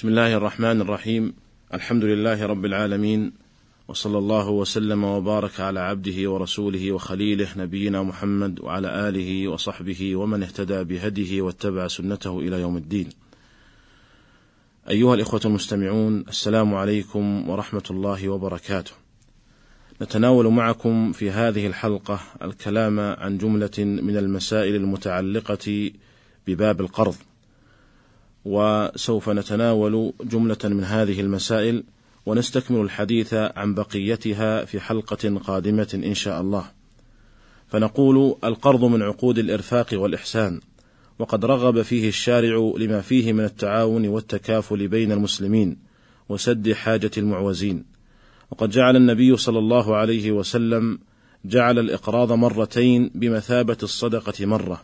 [0.00, 1.34] بسم الله الرحمن الرحيم
[1.74, 3.32] الحمد لله رب العالمين
[3.88, 10.84] وصلى الله وسلم وبارك على عبده ورسوله وخليله نبينا محمد وعلى آله وصحبه ومن اهتدى
[10.84, 13.08] بهديه واتبع سنته إلى يوم الدين.
[14.88, 18.92] أيها الإخوة المستمعون السلام عليكم ورحمة الله وبركاته.
[20.02, 25.90] نتناول معكم في هذه الحلقة الكلام عن جملة من المسائل المتعلقة
[26.46, 27.16] بباب القرض.
[28.44, 31.84] وسوف نتناول جملة من هذه المسائل
[32.26, 36.64] ونستكمل الحديث عن بقيتها في حلقة قادمة إن شاء الله.
[37.68, 40.60] فنقول القرض من عقود الإرفاق والإحسان،
[41.18, 45.76] وقد رغب فيه الشارع لما فيه من التعاون والتكافل بين المسلمين
[46.28, 47.84] وسد حاجة المعوزين.
[48.50, 50.98] وقد جعل النبي صلى الله عليه وسلم
[51.44, 54.82] جعل الإقراض مرتين بمثابة الصدقة مرة.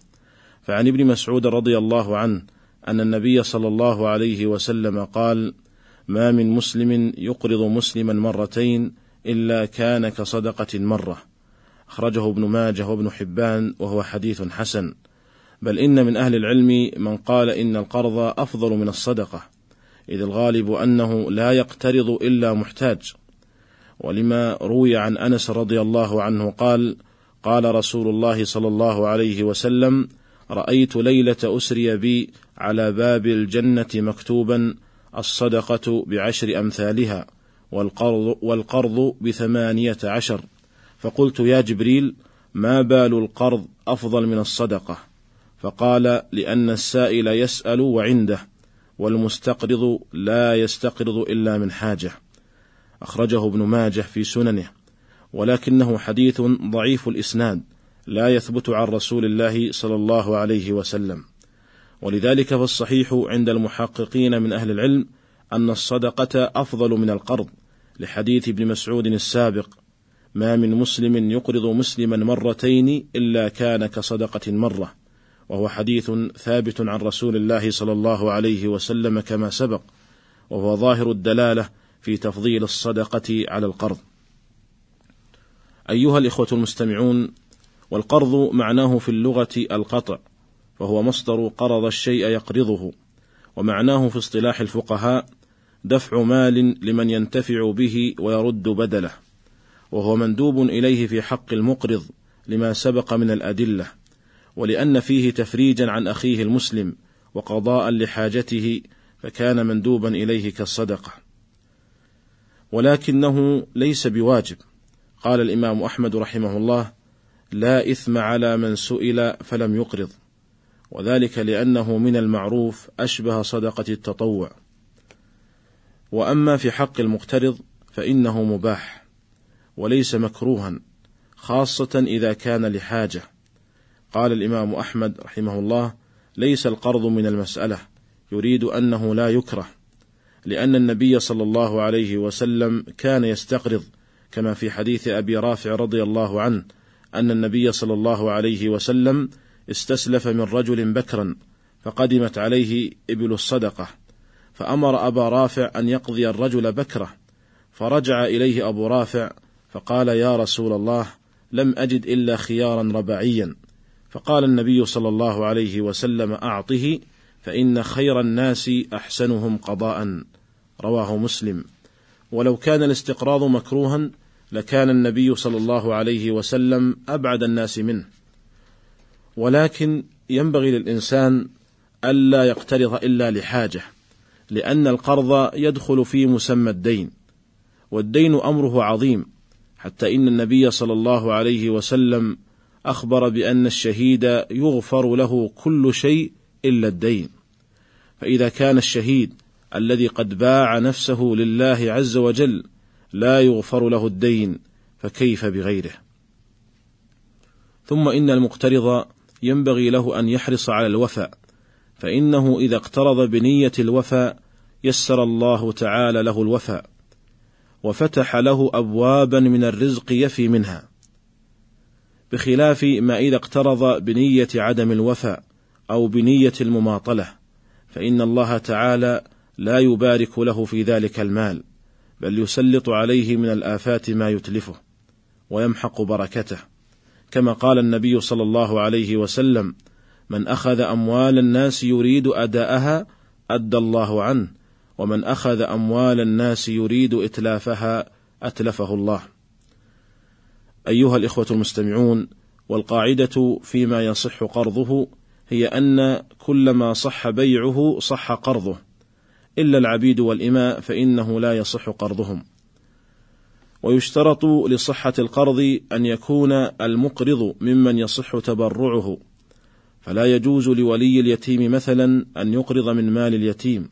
[0.62, 2.42] فعن ابن مسعود رضي الله عنه
[2.88, 5.54] أن النبي صلى الله عليه وسلم قال:
[6.08, 8.92] ما من مسلم يقرض مسلما مرتين
[9.27, 11.22] إلا كان كصدقة مرة.
[11.88, 14.94] أخرجه ابن ماجه وابن حبان وهو حديث حسن.
[15.62, 19.42] بل إن من أهل العلم من قال إن القرض أفضل من الصدقة،
[20.08, 23.12] إذ الغالب أنه لا يقترض إلا محتاج.
[24.00, 26.96] ولما روي عن أنس رضي الله عنه قال:
[27.42, 30.08] قال رسول الله صلى الله عليه وسلم:
[30.50, 34.75] رأيت ليلة أسري بي على باب الجنة مكتوبا
[35.19, 37.27] الصدقة بعشر أمثالها
[37.72, 40.41] والقرض, والقرض بثمانية عشر.
[40.98, 42.14] فقلت يا جبريل
[42.55, 44.98] ما بال القرض أفضل من الصدقة؟
[45.58, 48.39] فقال لأن السائل يسأل وعنده
[48.98, 52.12] والمستقرض لا يستقرض إلا من حاجة.
[53.02, 54.70] أخرجه ابن ماجه في سننه
[55.33, 57.62] ولكنه حديث ضعيف الإسناد.
[58.06, 61.24] لا يثبت عن رسول الله صلى الله عليه وسلم.
[62.02, 65.06] ولذلك فالصحيح عند المحققين من أهل العلم
[65.52, 67.48] أن الصدقة أفضل من القرض
[68.00, 69.74] لحديث ابن مسعود السابق
[70.34, 74.95] ما من مسلم يقرض مسلما مرتين إلا كان كصدقة مرة
[75.48, 79.83] وهو حديث ثابت عن رسول الله صلى الله عليه وسلم كما سبق
[80.50, 81.68] وهو ظاهر الدلالة
[82.00, 83.98] في تفضيل الصدقة على القرض.
[85.90, 87.34] أيها الإخوة المستمعون
[87.91, 90.19] والقرض معناه في اللغة القطع
[90.79, 92.92] فهو مصدر قرض الشيء يقرضه
[93.57, 95.27] ومعناه في اصطلاح الفقهاء
[95.85, 99.11] دفع مال لمن ينتفع به ويرد بدله
[99.92, 102.05] وهو مندوب إليه في حق المقرض
[102.46, 103.86] لما سبق من الأدلة
[104.57, 106.96] ولأن فيه تفريجا عن أخيه المسلم
[107.35, 108.83] وقضاء لحاجته
[109.19, 111.13] فكان مندوبا إليه كالصدقة.
[112.73, 114.57] ولكنه ليس بواجب
[115.23, 116.92] قال الإمام أحمد رحمه الله
[117.52, 120.11] لا إثم على من سئل فلم يقرض.
[120.90, 124.51] وذلك لأنه من المعروف أشبه صدقة التطوع.
[126.12, 127.58] وأما في حق المقترض
[127.92, 129.05] فإنه مباح
[129.76, 130.81] وليس مكروها
[131.37, 133.23] خاصة إذا كان لحاجة.
[134.12, 135.94] قال الإمام أحمد رحمه الله
[136.37, 137.78] ليس القرض من المسألة
[138.32, 139.67] يريد أنه لا يكره
[140.44, 143.82] لأن النبي صلى الله عليه وسلم كان يستقرض
[144.31, 146.64] كما في حديث أبي رافع رضي الله عنه
[147.14, 149.31] أن النبي صلى الله عليه وسلم
[149.70, 151.37] استسلف من رجل بكرا
[151.82, 153.88] فقدمت عليه إبل الصدقة
[154.55, 157.14] فأمر أبا رافع أن يقضي الرجل بكره
[157.72, 159.31] فرجع إليه أبو رافع
[159.70, 161.06] فقال يا رسول الله
[161.52, 163.55] لم أجد إلا خيارا ربعيا
[164.11, 166.99] فقال النبي صلى الله عليه وسلم أعطه
[167.43, 170.22] فإن خير الناس أحسنهم قضاء
[170.81, 171.64] رواه مسلم.
[172.32, 174.11] ولو كان الاستقراض مكروها
[174.52, 178.05] لكان النبي صلى الله عليه وسلم أبعد الناس منه.
[179.37, 181.49] ولكن ينبغي للإنسان
[182.05, 183.82] ألا يقترض إلا لحاجة
[184.50, 187.11] لأن القرض يدخل في مسمى الدين
[187.90, 189.26] والدين أمره عظيم
[189.79, 192.38] حتى إن النبي صلى الله عليه وسلم
[192.87, 196.32] أخبر بأن الشهيد يغفر له كل شيء
[196.64, 197.28] إلا الدين.
[198.20, 199.34] فإذا كان الشهيد
[199.75, 202.64] الذي قد باع نفسه لله عز وجل
[203.12, 204.58] لا يغفر له الدين
[204.99, 205.93] فكيف بغيره؟
[207.87, 209.05] ثم إن المقترض
[209.43, 211.31] ينبغي له أن يحرص على الوفاء
[211.99, 214.38] فإنه إذا اقترض بنية الوفاء
[214.85, 216.85] يسر الله تعالى له الوفاء
[217.82, 220.88] وفتح له أبوابا من الرزق يفي منها.
[222.32, 225.43] بخلاف ما إذا اقترض بنية عدم الوفاء
[225.91, 227.29] أو بنية المماطلة
[227.88, 229.25] فإن الله تعالى
[229.58, 231.62] لا يبارك له في ذلك المال.
[232.20, 234.74] بل يسلط عليه من الآفات ما يتلفه
[235.50, 236.58] ويمحق بركته
[237.30, 239.74] كما قال النبي صلى الله عليه وسلم
[240.30, 243.06] من أخذ أموال الناس يريد أداءها
[243.50, 244.48] أدى الله عنه
[244.98, 248.10] ومن أخذ أموال الناس يريد إتلافها
[248.42, 249.22] أتلفه الله.
[250.88, 252.28] أيها الإخوة المستمعون،
[252.69, 255.08] والقاعدة فيما يصح قرضه
[255.48, 258.78] هي أن كل ما صح بيعه صح قرضه،
[259.58, 262.44] إلا العبيد والإماء فإنه لا يصح قرضهم.
[263.82, 269.19] ويشترط لصحة القرض أن يكون المقرض ممن يصح تبرعه،
[270.00, 273.88] فلا يجوز لولي اليتيم مثلا أن يقرض من مال اليتيم،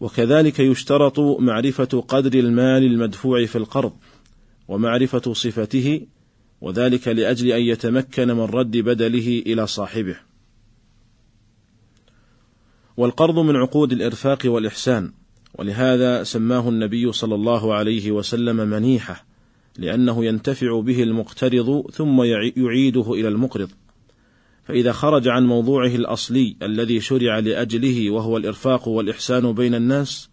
[0.00, 3.92] وكذلك يشترط معرفة قدر المال المدفوع في القرض،
[4.68, 6.06] ومعرفة صفته،
[6.60, 10.16] وذلك لأجل أن يتمكن من رد بدله إلى صاحبه.
[12.96, 15.12] والقرض من عقود الإرفاق والإحسان،
[15.58, 19.24] ولهذا سماه النبي صلى الله عليه وسلم منيحة،
[19.78, 22.22] لأنه ينتفع به المقترض ثم
[22.56, 23.70] يعيده إلى المقرض.
[24.64, 30.30] فإذا خرج عن موضوعه الأصلي الذي شرع لأجله وهو الإرفاق والإحسان بين الناس،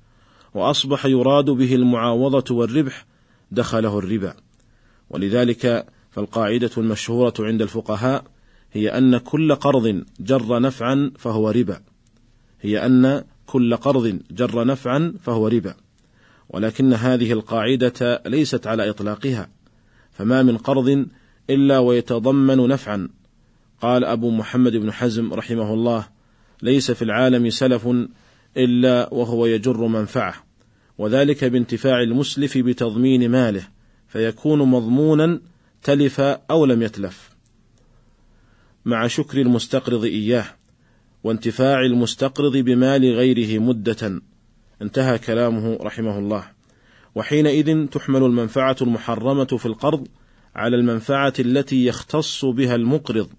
[0.53, 3.05] وأصبح يراد به المعاوضة والربح،
[3.51, 4.33] دخله الربا.
[5.09, 8.23] ولذلك فالقاعدة المشهورة عند الفقهاء
[8.71, 11.90] هي أن كل قرض جر نفعا فهو ربا.
[12.61, 15.75] هي أن كل قرض جر نفعا فهو ربا.
[16.49, 19.49] ولكن هذه القاعدة ليست على إطلاقها،
[20.11, 21.05] فما من قرض
[21.49, 23.09] إلا ويتضمن نفعا
[23.81, 26.07] قال أبو محمد بن حزم رحمه الله:
[26.61, 27.87] ليس في العالم سلف
[28.57, 30.33] إلا وهو يجر منفعة،
[30.97, 33.67] وذلك بانتفاع المسلف بتضمين ماله،
[34.07, 35.41] فيكون مضمونا
[35.83, 37.29] تلف أو لم يتلف،
[38.85, 40.45] مع شكر المستقرض إياه،
[41.23, 44.21] وانتفاع المستقرض بمال غيره مدة.
[44.81, 46.43] انتهى كلامه رحمه الله.
[47.15, 50.07] وحينئذ تحمل المنفعة المحرمة في القرض
[50.55, 53.29] على المنفعة التي يختص بها المقرض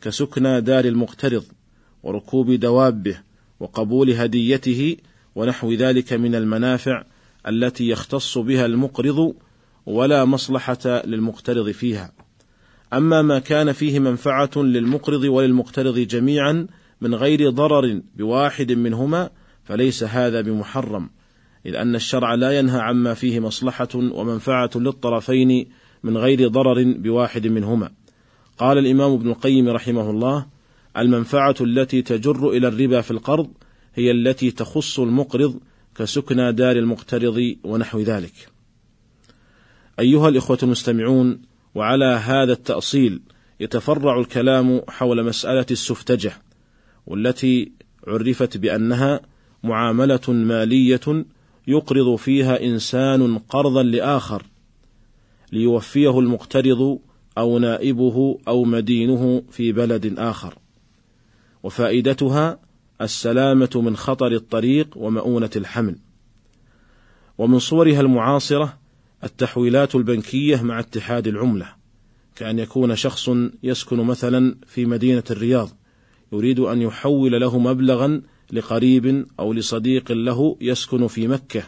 [0.00, 1.44] كسكنى دار المقترض
[2.02, 3.20] وركوب دوابه
[3.60, 4.96] وقبول هديته
[5.34, 7.04] ونحو ذلك من المنافع
[7.48, 9.34] التي يختص بها المقرض
[9.86, 12.12] ولا مصلحة للمقترض فيها.
[12.92, 16.66] أما ما كان فيه منفعة للمقرض وللمقترض جميعا
[17.00, 19.30] من غير ضرر بواحد منهما
[19.64, 21.10] فليس هذا بمحرم،
[21.66, 25.66] إذ أن الشرع لا ينهى عما فيه مصلحة ومنفعة للطرفين
[26.02, 27.90] من غير ضرر بواحد منهما.
[28.58, 30.46] قال الإمام ابن القيم رحمه الله:
[30.96, 33.50] المنفعة التي تجر إلى الربا في القرض
[33.94, 35.60] هي التي تخص المقرض
[35.94, 38.32] كسكنى دار المقترض ونحو ذلك.
[40.00, 41.42] أيها الإخوة المستمعون،
[41.74, 43.22] وعلى هذا التأصيل
[43.60, 46.32] يتفرع الكلام حول مسألة السفتجة،
[47.06, 47.72] والتي
[48.06, 49.20] عرفت بأنها
[49.64, 51.24] معاملة مالية
[51.66, 54.42] يقرض فيها إنسان قرضا لآخر
[55.52, 56.98] ليوفيه المقترض
[57.38, 60.58] أو نائبه أو مدينه في بلد آخر،
[61.62, 62.58] وفائدتها
[63.00, 65.96] السلامة من خطر الطريق ومؤونة الحمل.
[67.38, 68.78] ومن صورها المعاصرة
[69.24, 71.68] التحويلات البنكية مع اتحاد العملة،
[72.36, 73.30] كأن يكون شخص
[73.62, 75.68] يسكن مثلا في مدينة الرياض
[76.32, 78.22] يريد أن يحول له مبلغا
[78.52, 81.62] لقريب أو لصديق له يسكن في مكة،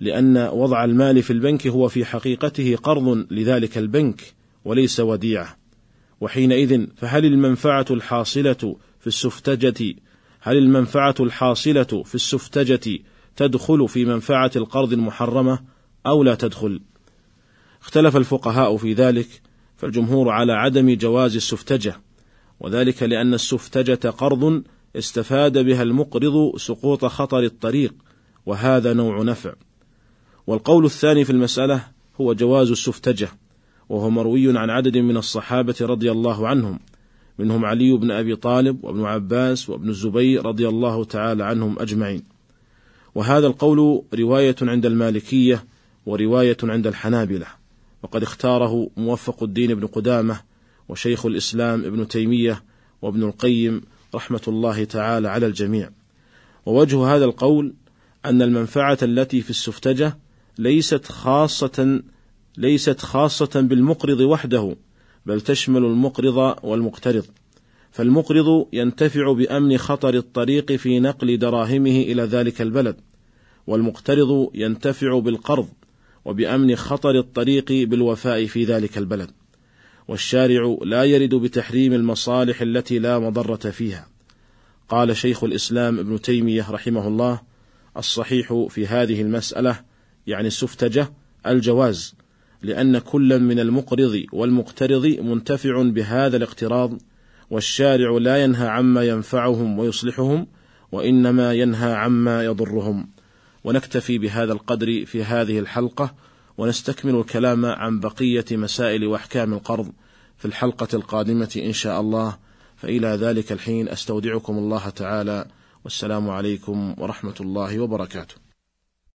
[0.00, 4.34] لأن وضع المال في البنك هو في حقيقته قرض لذلك البنك
[4.64, 5.56] وليس وديعة،
[6.20, 9.94] وحينئذ فهل المنفعة الحاصلة في السفتجة
[10.40, 12.98] هل المنفعة الحاصلة في السفتجة
[13.36, 15.60] تدخل في منفعة القرض المحرمة
[16.06, 16.80] أو لا تدخل؟
[17.82, 19.42] اختلف الفقهاء في ذلك،
[19.76, 22.00] فالجمهور على عدم جواز السفتجة،
[22.60, 24.62] وذلك لأن السفتجة قرض
[24.96, 27.94] استفاد بها المقرض سقوط خطر الطريق،
[28.46, 29.52] وهذا نوع نفع.
[30.46, 31.84] والقول الثاني في المسألة
[32.20, 33.28] هو جواز السفتجة،
[33.88, 36.78] وهو مروي عن عدد من الصحابة رضي الله عنهم،
[37.38, 42.22] منهم علي بن أبي طالب وابن عباس وابن الزبير رضي الله تعالى عنهم أجمعين.
[43.14, 45.64] وهذا القول رواية عند المالكية
[46.06, 47.46] ورواية عند الحنابلة،
[48.02, 50.40] وقد اختاره موفق الدين بن قدامة
[50.88, 52.62] وشيخ الإسلام ابن تيمية
[53.02, 53.82] وابن القيم
[54.14, 55.90] رحمة الله تعالى على الجميع.
[56.66, 57.74] ووجه هذا القول
[58.24, 60.18] أن المنفعة التي في السفتجة
[60.58, 62.02] ليست خاصة
[62.56, 64.76] ليست خاصة بالمقرض وحده،
[65.26, 67.24] بل تشمل المقرض والمقترض.
[67.90, 72.96] فالمقرض ينتفع بأمن خطر الطريق في نقل دراهمه إلى ذلك البلد،
[73.66, 75.68] والمقترض ينتفع بالقرض
[76.24, 79.30] وبأمن خطر الطريق بالوفاء في ذلك البلد.
[80.08, 84.08] والشارع لا يرد بتحريم المصالح التي لا مضرة فيها.
[84.88, 87.40] قال شيخ الإسلام ابن تيمية رحمه الله:
[87.96, 89.80] الصحيح في هذه المسألة
[90.26, 91.12] يعني السفتجة
[91.46, 92.14] الجواز،
[92.62, 96.98] لأن كل من المقرض والمقترض منتفع بهذا الاقتراض،
[97.50, 100.46] والشارع لا ينهى عما ينفعهم ويصلحهم،
[100.92, 103.08] وإنما ينهى عما يضرهم
[103.64, 106.14] ونكتفي بهذا القدر في هذه الحلقة
[106.58, 109.92] ونستكمل الكلام عن بقية مسائل وأحكام القرض
[110.38, 112.38] في الحلقة القادمة إن شاء الله.
[112.76, 115.46] فإلى ذلك الحين أستودعكم الله تعالى.
[115.84, 118.47] والسلام عليكم ورحمة الله وبركاته.